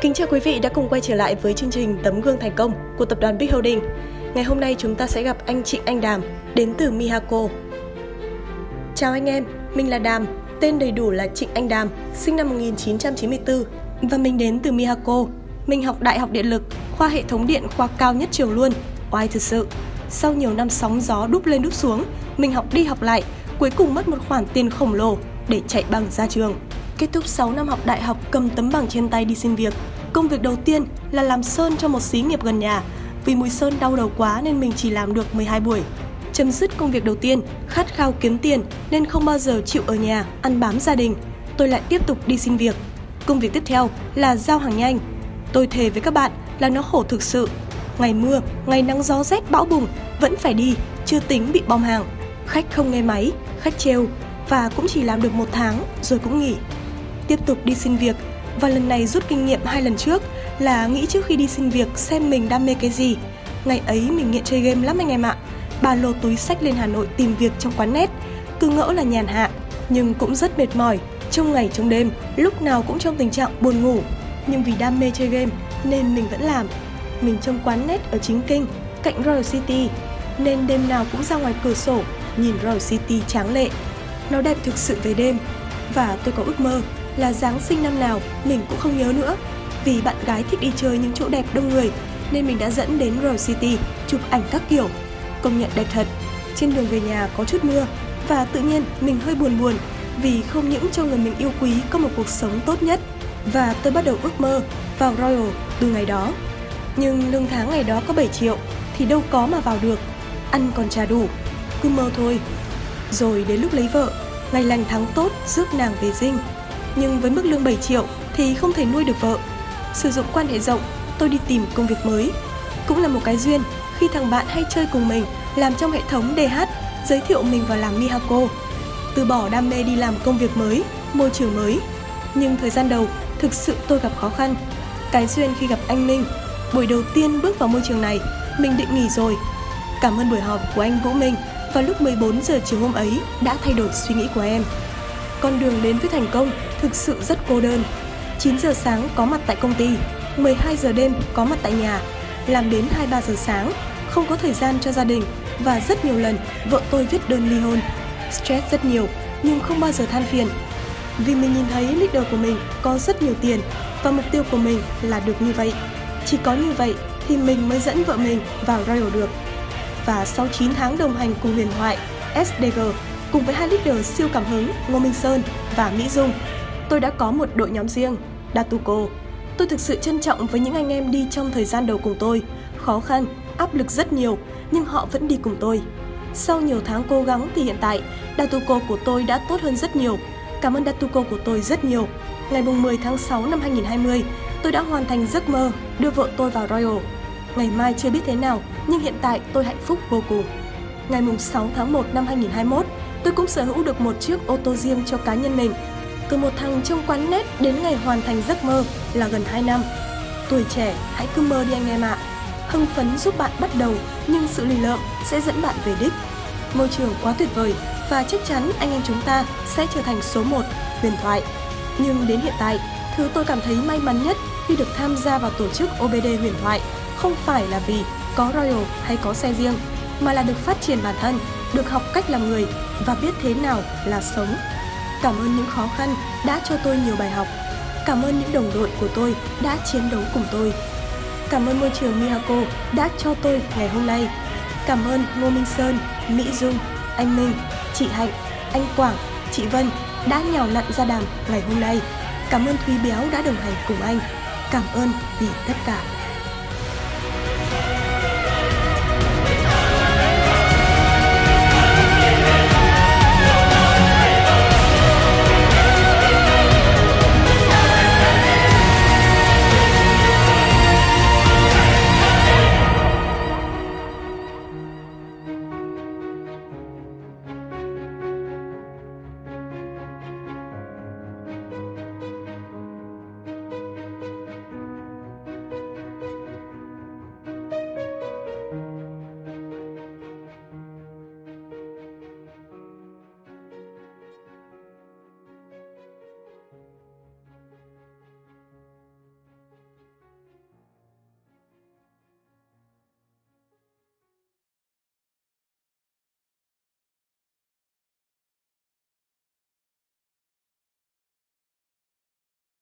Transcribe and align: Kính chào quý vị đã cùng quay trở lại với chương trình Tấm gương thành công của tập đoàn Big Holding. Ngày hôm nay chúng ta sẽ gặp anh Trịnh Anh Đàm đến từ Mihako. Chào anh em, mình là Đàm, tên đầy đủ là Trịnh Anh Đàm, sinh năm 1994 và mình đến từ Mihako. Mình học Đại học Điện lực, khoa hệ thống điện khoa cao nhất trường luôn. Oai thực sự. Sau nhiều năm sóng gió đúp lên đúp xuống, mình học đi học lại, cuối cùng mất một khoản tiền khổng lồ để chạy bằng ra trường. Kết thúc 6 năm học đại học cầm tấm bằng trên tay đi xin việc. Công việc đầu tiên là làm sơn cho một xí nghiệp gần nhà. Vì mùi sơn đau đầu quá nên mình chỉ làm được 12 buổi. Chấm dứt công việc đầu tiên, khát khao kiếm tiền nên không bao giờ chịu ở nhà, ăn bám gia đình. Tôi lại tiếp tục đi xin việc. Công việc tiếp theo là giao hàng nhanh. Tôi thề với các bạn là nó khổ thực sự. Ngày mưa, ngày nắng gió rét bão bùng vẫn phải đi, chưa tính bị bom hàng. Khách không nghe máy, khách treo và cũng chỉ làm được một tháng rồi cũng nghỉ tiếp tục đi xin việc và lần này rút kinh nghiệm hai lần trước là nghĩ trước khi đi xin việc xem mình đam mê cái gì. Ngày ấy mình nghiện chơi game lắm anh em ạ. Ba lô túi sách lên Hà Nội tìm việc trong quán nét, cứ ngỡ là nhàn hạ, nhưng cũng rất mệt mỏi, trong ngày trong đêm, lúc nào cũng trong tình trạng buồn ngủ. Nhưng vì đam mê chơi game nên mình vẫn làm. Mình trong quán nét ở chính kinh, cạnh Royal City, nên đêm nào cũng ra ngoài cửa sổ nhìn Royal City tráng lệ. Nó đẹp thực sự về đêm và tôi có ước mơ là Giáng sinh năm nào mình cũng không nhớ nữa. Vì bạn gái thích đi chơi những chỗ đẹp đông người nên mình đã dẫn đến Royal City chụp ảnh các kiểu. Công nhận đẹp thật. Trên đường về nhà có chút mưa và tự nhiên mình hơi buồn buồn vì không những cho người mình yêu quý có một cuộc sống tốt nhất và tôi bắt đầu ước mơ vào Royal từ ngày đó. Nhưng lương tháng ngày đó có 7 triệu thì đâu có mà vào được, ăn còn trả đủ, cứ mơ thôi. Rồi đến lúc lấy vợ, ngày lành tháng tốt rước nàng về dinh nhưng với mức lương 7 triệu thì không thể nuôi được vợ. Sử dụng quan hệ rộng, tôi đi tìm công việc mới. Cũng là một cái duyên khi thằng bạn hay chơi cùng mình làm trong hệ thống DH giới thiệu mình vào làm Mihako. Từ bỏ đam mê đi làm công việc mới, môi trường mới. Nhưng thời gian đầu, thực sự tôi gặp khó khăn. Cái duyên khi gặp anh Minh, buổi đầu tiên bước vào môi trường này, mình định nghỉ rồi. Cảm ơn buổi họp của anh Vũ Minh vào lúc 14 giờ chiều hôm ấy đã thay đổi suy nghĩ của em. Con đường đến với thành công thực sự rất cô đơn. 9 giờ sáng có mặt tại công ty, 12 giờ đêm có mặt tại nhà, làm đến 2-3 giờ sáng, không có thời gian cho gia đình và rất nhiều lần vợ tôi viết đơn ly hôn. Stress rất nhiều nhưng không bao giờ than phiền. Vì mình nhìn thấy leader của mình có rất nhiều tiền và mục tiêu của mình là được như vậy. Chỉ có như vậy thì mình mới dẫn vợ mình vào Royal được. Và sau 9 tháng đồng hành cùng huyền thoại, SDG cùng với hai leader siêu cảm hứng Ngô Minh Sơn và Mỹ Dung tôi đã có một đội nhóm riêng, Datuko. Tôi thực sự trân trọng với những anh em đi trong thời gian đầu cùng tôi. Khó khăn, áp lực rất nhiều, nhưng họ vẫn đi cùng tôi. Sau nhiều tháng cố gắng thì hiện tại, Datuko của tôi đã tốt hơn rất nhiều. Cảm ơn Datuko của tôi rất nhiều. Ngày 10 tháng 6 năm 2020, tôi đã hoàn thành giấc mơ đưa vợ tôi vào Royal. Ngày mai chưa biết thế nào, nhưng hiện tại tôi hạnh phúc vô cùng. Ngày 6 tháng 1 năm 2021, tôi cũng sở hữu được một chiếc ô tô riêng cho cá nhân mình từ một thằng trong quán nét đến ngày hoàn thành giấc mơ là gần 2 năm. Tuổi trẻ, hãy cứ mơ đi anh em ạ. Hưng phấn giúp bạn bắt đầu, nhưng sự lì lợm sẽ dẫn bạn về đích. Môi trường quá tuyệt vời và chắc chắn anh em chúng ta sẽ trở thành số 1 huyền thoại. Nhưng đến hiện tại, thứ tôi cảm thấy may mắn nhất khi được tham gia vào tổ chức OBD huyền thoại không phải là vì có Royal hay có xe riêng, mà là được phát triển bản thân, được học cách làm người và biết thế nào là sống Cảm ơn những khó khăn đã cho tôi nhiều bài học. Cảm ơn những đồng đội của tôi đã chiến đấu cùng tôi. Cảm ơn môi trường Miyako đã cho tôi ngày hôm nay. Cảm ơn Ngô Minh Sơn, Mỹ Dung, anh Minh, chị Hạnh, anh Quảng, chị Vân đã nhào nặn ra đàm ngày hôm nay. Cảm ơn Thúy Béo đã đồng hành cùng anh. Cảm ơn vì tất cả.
Kính 0.00 0.14
chào 0.14 0.26
quý 0.30 0.40
vị 0.40 0.58
đã 0.58 0.68
cùng 0.68 0.88
quay 0.88 1.00
trở 1.00 1.14
lại 1.14 1.34
với 1.34 1.54
chương 1.54 1.70
trình 1.70 1.98
Tấm 2.02 2.20
gương 2.20 2.40
thành 2.40 2.52
công 2.56 2.72
của 2.98 3.04
tập 3.04 3.20
đoàn 3.20 3.38
Big 3.38 3.50
Holding. 3.50 3.80
Ngày 4.34 4.44
hôm 4.44 4.60
nay 4.60 4.74
chúng 4.78 4.94
ta 4.94 5.06
sẽ 5.06 5.22
gặp 5.22 5.46
anh 5.46 5.62
Trịnh 5.62 5.84
Anh 5.84 6.00
Đàm 6.00 6.22
đến 6.54 6.74
từ 6.78 6.90
Mihako. 6.90 7.48
Chào 8.94 9.12
anh 9.12 9.26
em, 9.26 9.44
mình 9.74 9.90
là 9.90 9.98
Đàm, 9.98 10.26
tên 10.60 10.78
đầy 10.78 10.92
đủ 10.92 11.10
là 11.10 11.26
Trịnh 11.26 11.48
Anh 11.54 11.68
Đàm, 11.68 11.88
sinh 12.14 12.36
năm 12.36 12.48
1994 12.48 13.64
và 14.02 14.18
mình 14.18 14.38
đến 14.38 14.60
từ 14.60 14.72
Mihako. 14.72 15.26
Mình 15.66 15.82
học 15.82 16.00
Đại 16.00 16.18
học 16.18 16.30
Điện 16.30 16.46
lực, 16.46 16.62
khoa 16.96 17.08
hệ 17.08 17.22
thống 17.22 17.46
điện 17.46 17.66
khoa 17.76 17.86
cao 17.98 18.14
nhất 18.14 18.28
trường 18.32 18.52
luôn. 18.52 18.72
Oai 19.10 19.28
thực 19.28 19.42
sự. 19.42 19.66
Sau 20.10 20.34
nhiều 20.34 20.54
năm 20.54 20.70
sóng 20.70 21.00
gió 21.00 21.26
đúp 21.26 21.46
lên 21.46 21.62
đúp 21.62 21.72
xuống, 21.72 22.04
mình 22.36 22.52
học 22.52 22.64
đi 22.72 22.84
học 22.84 23.02
lại, 23.02 23.22
cuối 23.58 23.70
cùng 23.70 23.94
mất 23.94 24.08
một 24.08 24.18
khoản 24.28 24.46
tiền 24.52 24.70
khổng 24.70 24.94
lồ 24.94 25.18
để 25.48 25.60
chạy 25.68 25.84
bằng 25.90 26.06
ra 26.10 26.26
trường. 26.26 26.54
Kết 26.98 27.08
thúc 27.12 27.26
6 27.26 27.52
năm 27.52 27.68
học 27.68 27.78
đại 27.86 28.02
học 28.02 28.16
cầm 28.30 28.48
tấm 28.50 28.70
bằng 28.72 28.88
trên 28.88 29.08
tay 29.08 29.24
đi 29.24 29.34
xin 29.34 29.54
việc. 29.54 29.74
Công 30.18 30.28
việc 30.28 30.42
đầu 30.42 30.56
tiên 30.56 30.84
là 31.10 31.22
làm 31.22 31.42
sơn 31.42 31.76
cho 31.76 31.88
một 31.88 32.02
xí 32.02 32.20
nghiệp 32.20 32.44
gần 32.44 32.58
nhà. 32.58 32.82
Vì 33.24 33.34
mùi 33.34 33.50
sơn 33.50 33.74
đau 33.80 33.96
đầu 33.96 34.10
quá 34.16 34.40
nên 34.44 34.60
mình 34.60 34.72
chỉ 34.76 34.90
làm 34.90 35.14
được 35.14 35.34
12 35.34 35.60
buổi. 35.60 35.80
Chấm 36.32 36.52
dứt 36.52 36.76
công 36.76 36.90
việc 36.90 37.04
đầu 37.04 37.14
tiên, 37.14 37.40
khát 37.68 37.94
khao 37.94 38.12
kiếm 38.12 38.38
tiền 38.38 38.62
nên 38.90 39.06
không 39.06 39.24
bao 39.24 39.38
giờ 39.38 39.62
chịu 39.64 39.82
ở 39.86 39.94
nhà, 39.94 40.26
ăn 40.42 40.60
bám 40.60 40.80
gia 40.80 40.94
đình. 40.94 41.14
Tôi 41.56 41.68
lại 41.68 41.82
tiếp 41.88 42.06
tục 42.06 42.28
đi 42.28 42.38
xin 42.38 42.56
việc. 42.56 42.76
Công 43.26 43.40
việc 43.40 43.52
tiếp 43.52 43.62
theo 43.66 43.90
là 44.14 44.36
giao 44.36 44.58
hàng 44.58 44.76
nhanh. 44.76 44.98
Tôi 45.52 45.66
thề 45.66 45.90
với 45.90 46.00
các 46.00 46.14
bạn 46.14 46.32
là 46.58 46.68
nó 46.68 46.82
khổ 46.82 47.02
thực 47.02 47.22
sự. 47.22 47.48
Ngày 47.98 48.14
mưa, 48.14 48.40
ngày 48.66 48.82
nắng 48.82 49.02
gió 49.02 49.24
rét 49.24 49.50
bão 49.50 49.64
bùng 49.64 49.86
vẫn 50.20 50.36
phải 50.36 50.54
đi, 50.54 50.74
chưa 51.06 51.20
tính 51.20 51.52
bị 51.52 51.62
bom 51.68 51.82
hàng. 51.82 52.04
Khách 52.46 52.72
không 52.72 52.90
nghe 52.90 53.02
máy, 53.02 53.32
khách 53.60 53.78
treo 53.78 54.06
và 54.48 54.70
cũng 54.76 54.86
chỉ 54.88 55.02
làm 55.02 55.22
được 55.22 55.32
một 55.32 55.48
tháng 55.52 55.74
rồi 56.02 56.18
cũng 56.18 56.40
nghỉ 56.40 56.56
tiếp 57.28 57.46
tục 57.46 57.58
đi 57.64 57.74
xin 57.74 57.96
việc 57.96 58.16
và 58.60 58.68
lần 58.68 58.88
này 58.88 59.06
rút 59.06 59.28
kinh 59.28 59.46
nghiệm 59.46 59.60
hai 59.64 59.82
lần 59.82 59.96
trước 59.96 60.22
là 60.58 60.86
nghĩ 60.86 61.06
trước 61.06 61.26
khi 61.26 61.36
đi 61.36 61.46
xin 61.46 61.70
việc 61.70 61.88
xem 61.94 62.30
mình 62.30 62.48
đam 62.48 62.66
mê 62.66 62.74
cái 62.80 62.90
gì. 62.90 63.16
Ngày 63.64 63.80
ấy 63.86 64.00
mình 64.00 64.30
nghiện 64.30 64.44
chơi 64.44 64.60
game 64.60 64.86
lắm 64.86 64.98
anh 64.98 65.08
em 65.08 65.22
ạ. 65.22 65.36
Ba 65.82 65.94
lô 65.94 66.12
túi 66.12 66.36
sách 66.36 66.62
lên 66.62 66.74
Hà 66.74 66.86
Nội 66.86 67.08
tìm 67.16 67.34
việc 67.38 67.52
trong 67.58 67.72
quán 67.76 67.92
nét, 67.92 68.10
cứ 68.60 68.68
ngỡ 68.68 68.92
là 68.92 69.02
nhàn 69.02 69.26
hạ, 69.26 69.50
nhưng 69.88 70.14
cũng 70.14 70.34
rất 70.34 70.58
mệt 70.58 70.76
mỏi, 70.76 70.98
trong 71.30 71.52
ngày 71.52 71.70
trong 71.72 71.88
đêm, 71.88 72.10
lúc 72.36 72.62
nào 72.62 72.82
cũng 72.82 72.98
trong 72.98 73.16
tình 73.16 73.30
trạng 73.30 73.50
buồn 73.60 73.82
ngủ. 73.82 74.00
Nhưng 74.46 74.62
vì 74.62 74.72
đam 74.78 75.00
mê 75.00 75.10
chơi 75.14 75.28
game 75.28 75.50
nên 75.84 76.14
mình 76.14 76.28
vẫn 76.30 76.40
làm. 76.40 76.66
Mình 77.20 77.36
trong 77.42 77.60
quán 77.64 77.86
nét 77.86 78.00
ở 78.10 78.18
chính 78.18 78.42
kinh, 78.46 78.66
cạnh 79.02 79.22
Royal 79.24 79.42
City, 79.42 79.88
nên 80.38 80.66
đêm 80.66 80.88
nào 80.88 81.06
cũng 81.12 81.22
ra 81.24 81.36
ngoài 81.36 81.54
cửa 81.64 81.74
sổ 81.74 82.00
nhìn 82.36 82.54
Royal 82.62 82.78
City 82.78 83.22
tráng 83.26 83.54
lệ. 83.54 83.68
Nó 84.30 84.40
đẹp 84.40 84.56
thực 84.64 84.78
sự 84.78 84.96
về 85.02 85.14
đêm 85.14 85.38
và 85.94 86.16
tôi 86.24 86.34
có 86.36 86.42
ước 86.46 86.60
mơ 86.60 86.80
là 87.18 87.32
Giáng 87.32 87.60
sinh 87.60 87.82
năm 87.82 88.00
nào 88.00 88.20
mình 88.44 88.60
cũng 88.68 88.78
không 88.78 88.98
nhớ 88.98 89.12
nữa. 89.12 89.36
Vì 89.84 90.00
bạn 90.00 90.16
gái 90.26 90.44
thích 90.50 90.60
đi 90.60 90.72
chơi 90.76 90.98
những 90.98 91.12
chỗ 91.14 91.28
đẹp 91.28 91.44
đông 91.54 91.68
người 91.68 91.90
nên 92.30 92.46
mình 92.46 92.58
đã 92.58 92.70
dẫn 92.70 92.98
đến 92.98 93.14
Royal 93.22 93.36
City 93.36 93.78
chụp 94.06 94.20
ảnh 94.30 94.42
các 94.50 94.62
kiểu. 94.68 94.88
Công 95.42 95.60
nhận 95.60 95.70
đẹp 95.74 95.86
thật. 95.92 96.06
Trên 96.56 96.74
đường 96.74 96.86
về 96.86 97.00
nhà 97.00 97.28
có 97.36 97.44
chút 97.44 97.64
mưa 97.64 97.86
và 98.28 98.44
tự 98.44 98.60
nhiên 98.60 98.82
mình 99.00 99.20
hơi 99.20 99.34
buồn 99.34 99.58
buồn 99.60 99.74
vì 100.22 100.42
không 100.42 100.68
những 100.68 100.88
cho 100.92 101.04
người 101.04 101.18
mình 101.18 101.34
yêu 101.38 101.50
quý 101.60 101.72
có 101.90 101.98
một 101.98 102.08
cuộc 102.16 102.28
sống 102.28 102.60
tốt 102.66 102.82
nhất 102.82 103.00
và 103.52 103.74
tôi 103.82 103.92
bắt 103.92 104.04
đầu 104.04 104.16
ước 104.22 104.40
mơ 104.40 104.60
vào 104.98 105.14
Royal 105.18 105.48
từ 105.80 105.86
ngày 105.86 106.06
đó. 106.06 106.32
Nhưng 106.96 107.32
lương 107.32 107.46
tháng 107.46 107.70
ngày 107.70 107.84
đó 107.84 108.00
có 108.06 108.14
7 108.14 108.28
triệu 108.28 108.58
thì 108.98 109.04
đâu 109.04 109.22
có 109.30 109.46
mà 109.46 109.60
vào 109.60 109.76
được, 109.82 109.98
ăn 110.50 110.70
còn 110.74 110.88
trả 110.88 111.06
đủ, 111.06 111.26
cứ 111.82 111.88
mơ 111.88 112.10
thôi. 112.16 112.40
Rồi 113.10 113.44
đến 113.48 113.60
lúc 113.60 113.74
lấy 113.74 113.88
vợ, 113.92 114.12
ngày 114.52 114.64
lành 114.64 114.84
tháng 114.88 115.06
tốt 115.14 115.32
rước 115.46 115.74
nàng 115.74 115.92
về 116.00 116.12
dinh 116.12 116.38
nhưng 117.00 117.20
với 117.20 117.30
mức 117.30 117.44
lương 117.44 117.64
7 117.64 117.76
triệu 117.76 118.04
thì 118.34 118.54
không 118.54 118.72
thể 118.72 118.84
nuôi 118.84 119.04
được 119.04 119.20
vợ. 119.20 119.38
Sử 119.94 120.10
dụng 120.10 120.26
quan 120.32 120.46
hệ 120.46 120.58
rộng, 120.58 120.80
tôi 121.18 121.28
đi 121.28 121.38
tìm 121.48 121.66
công 121.74 121.86
việc 121.86 122.06
mới. 122.06 122.30
Cũng 122.86 123.02
là 123.02 123.08
một 123.08 123.20
cái 123.24 123.36
duyên 123.36 123.62
khi 123.98 124.08
thằng 124.12 124.30
bạn 124.30 124.46
hay 124.48 124.64
chơi 124.70 124.86
cùng 124.92 125.08
mình 125.08 125.24
làm 125.56 125.74
trong 125.74 125.92
hệ 125.92 126.00
thống 126.08 126.34
DH 126.36 126.62
giới 127.08 127.20
thiệu 127.20 127.42
mình 127.42 127.64
vào 127.68 127.78
làm 127.78 128.00
Mihako. 128.00 128.40
Từ 129.14 129.24
bỏ 129.24 129.48
đam 129.48 129.70
mê 129.70 129.82
đi 129.82 129.96
làm 129.96 130.14
công 130.24 130.38
việc 130.38 130.56
mới, 130.56 130.84
môi 131.12 131.30
trường 131.30 131.56
mới. 131.56 131.80
Nhưng 132.34 132.56
thời 132.56 132.70
gian 132.70 132.88
đầu, 132.88 133.06
thực 133.38 133.54
sự 133.54 133.74
tôi 133.88 133.98
gặp 134.00 134.12
khó 134.16 134.30
khăn. 134.36 134.54
Cái 135.12 135.26
duyên 135.26 135.50
khi 135.58 135.66
gặp 135.66 135.78
anh 135.88 136.06
Minh, 136.06 136.24
buổi 136.72 136.86
đầu 136.86 137.02
tiên 137.14 137.40
bước 137.42 137.58
vào 137.58 137.68
môi 137.68 137.82
trường 137.88 138.00
này, 138.00 138.20
mình 138.60 138.76
định 138.76 138.94
nghỉ 138.94 139.08
rồi. 139.08 139.36
Cảm 140.00 140.20
ơn 140.20 140.30
buổi 140.30 140.40
họp 140.40 140.60
của 140.74 140.80
anh 140.80 141.00
Vũ 141.04 141.12
Minh 141.12 141.34
vào 141.74 141.82
lúc 141.82 142.00
14 142.00 142.42
giờ 142.42 142.60
chiều 142.64 142.80
hôm 142.80 142.92
ấy 142.92 143.20
đã 143.40 143.56
thay 143.64 143.74
đổi 143.74 143.88
suy 143.92 144.14
nghĩ 144.14 144.28
của 144.34 144.40
em. 144.40 144.64
Con 145.40 145.60
đường 145.60 145.82
đến 145.82 145.98
với 145.98 146.08
thành 146.08 146.26
công 146.32 146.50
thực 146.80 146.94
sự 146.94 147.22
rất 147.22 147.38
cô 147.48 147.60
đơn. 147.60 147.84
9 148.38 148.58
giờ 148.58 148.74
sáng 148.74 149.08
có 149.14 149.24
mặt 149.24 149.40
tại 149.46 149.56
công 149.56 149.74
ty, 149.74 149.88
12 150.36 150.76
giờ 150.76 150.92
đêm 150.92 151.14
có 151.34 151.44
mặt 151.44 151.58
tại 151.62 151.72
nhà, 151.72 152.00
làm 152.46 152.70
đến 152.70 152.84
2-3 153.10 153.20
giờ 153.20 153.34
sáng, 153.36 153.72
không 154.10 154.26
có 154.28 154.36
thời 154.36 154.52
gian 154.52 154.78
cho 154.80 154.92
gia 154.92 155.04
đình 155.04 155.22
và 155.58 155.80
rất 155.88 156.04
nhiều 156.04 156.18
lần 156.18 156.38
vợ 156.70 156.82
tôi 156.90 157.06
viết 157.06 157.28
đơn 157.28 157.48
ly 157.50 157.60
hôn. 157.60 157.80
Stress 158.30 158.72
rất 158.72 158.84
nhiều 158.84 159.08
nhưng 159.42 159.60
không 159.60 159.80
bao 159.80 159.92
giờ 159.92 160.06
than 160.06 160.22
phiền. 160.22 160.48
Vì 161.18 161.34
mình 161.34 161.54
nhìn 161.54 161.64
thấy 161.72 161.82
leader 161.82 162.30
của 162.30 162.36
mình 162.36 162.56
có 162.82 162.98
rất 162.98 163.22
nhiều 163.22 163.34
tiền 163.40 163.60
và 164.02 164.10
mục 164.10 164.24
tiêu 164.30 164.42
của 164.50 164.56
mình 164.56 164.82
là 165.02 165.20
được 165.20 165.42
như 165.42 165.52
vậy. 165.52 165.72
Chỉ 166.26 166.38
có 166.42 166.54
như 166.54 166.72
vậy 166.72 166.94
thì 167.28 167.36
mình 167.36 167.68
mới 167.68 167.80
dẫn 167.80 168.04
vợ 168.04 168.16
mình 168.16 168.40
vào 168.66 168.84
Royal 168.84 169.10
được. 169.12 169.30
Và 170.06 170.24
sau 170.24 170.48
9 170.48 170.74
tháng 170.74 170.98
đồng 170.98 171.16
hành 171.16 171.34
cùng 171.42 171.54
huyền 171.54 171.68
thoại, 171.78 171.98
SDG 172.44 172.80
cùng 173.32 173.44
với 173.44 173.54
hai 173.54 173.68
leader 173.68 174.06
siêu 174.06 174.28
cảm 174.32 174.44
hứng 174.44 174.68
Ngô 174.88 174.98
Minh 174.98 175.14
Sơn 175.14 175.42
và 175.76 175.92
Mỹ 175.98 176.08
Dung 176.08 176.32
tôi 176.88 177.00
đã 177.00 177.10
có 177.10 177.30
một 177.30 177.48
đội 177.54 177.70
nhóm 177.70 177.88
riêng, 177.88 178.16
Datuko. 178.54 179.06
Tôi 179.56 179.68
thực 179.68 179.80
sự 179.80 179.98
trân 180.00 180.20
trọng 180.20 180.46
với 180.46 180.60
những 180.60 180.74
anh 180.74 180.88
em 180.88 181.10
đi 181.10 181.26
trong 181.30 181.50
thời 181.50 181.64
gian 181.64 181.86
đầu 181.86 181.98
cùng 181.98 182.14
tôi. 182.18 182.42
Khó 182.76 183.00
khăn, 183.00 183.26
áp 183.56 183.74
lực 183.74 183.90
rất 183.90 184.12
nhiều, 184.12 184.38
nhưng 184.70 184.84
họ 184.84 185.08
vẫn 185.12 185.28
đi 185.28 185.38
cùng 185.42 185.56
tôi. 185.60 185.82
Sau 186.34 186.60
nhiều 186.60 186.80
tháng 186.84 187.02
cố 187.08 187.22
gắng 187.22 187.48
thì 187.54 187.62
hiện 187.62 187.76
tại, 187.80 188.02
Datuko 188.38 188.80
của 188.88 188.98
tôi 189.04 189.22
đã 189.22 189.40
tốt 189.48 189.60
hơn 189.60 189.76
rất 189.76 189.96
nhiều. 189.96 190.18
Cảm 190.62 190.74
ơn 190.74 190.84
Datuko 190.84 191.22
của 191.22 191.38
tôi 191.44 191.60
rất 191.60 191.84
nhiều. 191.84 192.08
Ngày 192.50 192.62
10 192.62 192.96
tháng 192.96 193.18
6 193.18 193.46
năm 193.46 193.60
2020, 193.60 194.24
tôi 194.62 194.72
đã 194.72 194.80
hoàn 194.80 195.06
thành 195.06 195.26
giấc 195.26 195.48
mơ 195.48 195.72
đưa 195.98 196.10
vợ 196.10 196.28
tôi 196.36 196.50
vào 196.50 196.66
Royal. 196.68 196.98
Ngày 197.56 197.70
mai 197.76 197.94
chưa 197.94 198.10
biết 198.10 198.20
thế 198.26 198.36
nào, 198.36 198.62
nhưng 198.86 199.00
hiện 199.00 199.14
tại 199.20 199.40
tôi 199.52 199.64
hạnh 199.64 199.80
phúc 199.84 199.98
vô 200.10 200.22
cùng. 200.28 200.44
Ngày 201.08 201.22
6 201.38 201.70
tháng 201.74 201.92
1 201.92 202.06
năm 202.14 202.26
2021, 202.26 202.86
tôi 203.24 203.32
cũng 203.32 203.46
sở 203.46 203.64
hữu 203.64 203.84
được 203.84 204.00
một 204.00 204.20
chiếc 204.20 204.46
ô 204.46 204.56
tô 204.56 204.74
riêng 204.74 205.02
cho 205.06 205.16
cá 205.16 205.34
nhân 205.34 205.56
mình 205.56 205.72
từ 206.28 206.36
một 206.36 206.50
thằng 206.56 206.80
trong 206.84 207.02
quán 207.06 207.30
nét 207.30 207.46
đến 207.60 207.82
ngày 207.82 207.94
hoàn 207.94 208.22
thành 208.22 208.42
giấc 208.48 208.64
mơ 208.64 208.84
là 209.14 209.28
gần 209.28 209.44
2 209.44 209.62
năm. 209.62 209.82
Tuổi 210.50 210.64
trẻ, 210.74 210.94
hãy 211.14 211.26
cứ 211.34 211.42
mơ 211.42 211.64
đi 211.64 211.72
anh 211.72 211.88
em 211.88 212.04
ạ. 212.04 212.18
Hưng 212.68 212.86
phấn 212.86 213.18
giúp 213.18 213.38
bạn 213.38 213.50
bắt 213.60 213.70
đầu, 213.78 213.94
nhưng 214.26 214.48
sự 214.48 214.64
lì 214.64 214.76
lợm 214.76 214.98
sẽ 215.26 215.40
dẫn 215.40 215.62
bạn 215.62 215.74
về 215.84 215.94
đích. 216.00 216.12
Môi 216.74 216.88
trường 216.88 217.14
quá 217.22 217.34
tuyệt 217.38 217.48
vời 217.54 217.74
và 218.10 218.22
chắc 218.22 218.40
chắn 218.44 218.72
anh 218.78 218.92
em 218.92 219.02
chúng 219.04 219.22
ta 219.22 219.44
sẽ 219.66 219.86
trở 219.94 220.02
thành 220.02 220.22
số 220.22 220.42
1 220.42 220.62
huyền 221.00 221.12
thoại. 221.22 221.42
Nhưng 221.98 222.26
đến 222.26 222.40
hiện 222.40 222.54
tại, 222.58 222.78
thứ 223.16 223.28
tôi 223.34 223.44
cảm 223.44 223.60
thấy 223.60 223.76
may 223.76 223.98
mắn 223.98 224.22
nhất 224.24 224.36
khi 224.66 224.76
được 224.76 224.88
tham 224.96 225.16
gia 225.16 225.38
vào 225.38 225.50
tổ 225.50 225.68
chức 225.68 225.90
OBD 226.04 226.26
huyền 226.40 226.54
thoại 226.62 226.80
không 227.16 227.34
phải 227.46 227.68
là 227.68 227.80
vì 227.86 228.02
có 228.36 228.50
Royal 228.54 228.84
hay 229.02 229.16
có 229.16 229.34
xe 229.34 229.52
riêng, 229.52 229.74
mà 230.20 230.32
là 230.32 230.42
được 230.42 230.56
phát 230.56 230.80
triển 230.80 230.98
bản 231.02 231.14
thân, 231.20 231.38
được 231.74 231.90
học 231.90 232.02
cách 232.14 232.30
làm 232.30 232.48
người 232.48 232.66
và 233.06 233.14
biết 233.14 233.34
thế 233.42 233.54
nào 233.54 233.82
là 234.06 234.20
sống 234.20 234.56
Cảm 235.22 235.38
ơn 235.38 235.56
những 235.56 235.66
khó 235.70 235.88
khăn 235.96 236.14
đã 236.46 236.60
cho 236.68 236.76
tôi 236.84 236.96
nhiều 236.96 237.16
bài 237.18 237.30
học. 237.30 237.46
Cảm 238.06 238.22
ơn 238.22 238.40
những 238.40 238.52
đồng 238.52 238.70
đội 238.74 238.90
của 239.00 239.08
tôi 239.14 239.36
đã 239.62 239.76
chiến 239.92 240.10
đấu 240.10 240.20
cùng 240.34 240.44
tôi. 240.52 240.72
Cảm 241.50 241.66
ơn 241.66 241.80
môi 241.80 241.90
trường 242.00 242.20
Miyako 242.20 242.54
đã 242.92 243.08
cho 243.18 243.34
tôi 243.42 243.62
ngày 243.78 243.88
hôm 243.88 244.06
nay. 244.06 244.28
Cảm 244.86 245.04
ơn 245.04 245.24
Ngô 245.40 245.50
Minh 245.50 245.66
Sơn, 245.66 245.98
Mỹ 246.28 246.44
Dung, 246.52 246.78
anh 247.16 247.36
Minh, 247.36 247.52
chị 247.94 248.08
Hạnh, 248.08 248.32
anh 248.72 248.86
Quảng, 248.96 249.16
chị 249.52 249.66
Vân 249.66 249.90
đã 250.28 250.40
nhào 250.40 250.66
nặn 250.66 250.84
ra 250.96 251.04
đàm 251.04 251.22
ngày 251.48 251.62
hôm 251.68 251.80
nay. 251.80 252.00
Cảm 252.50 252.66
ơn 252.66 252.76
Thúy 252.86 252.94
Béo 253.04 253.30
đã 253.32 253.42
đồng 253.42 253.56
hành 253.56 253.74
cùng 253.88 254.02
anh. 254.02 254.20
Cảm 254.70 254.82
ơn 254.94 255.12
vì 255.40 255.46
tất 255.68 255.74
cả. 255.86 256.02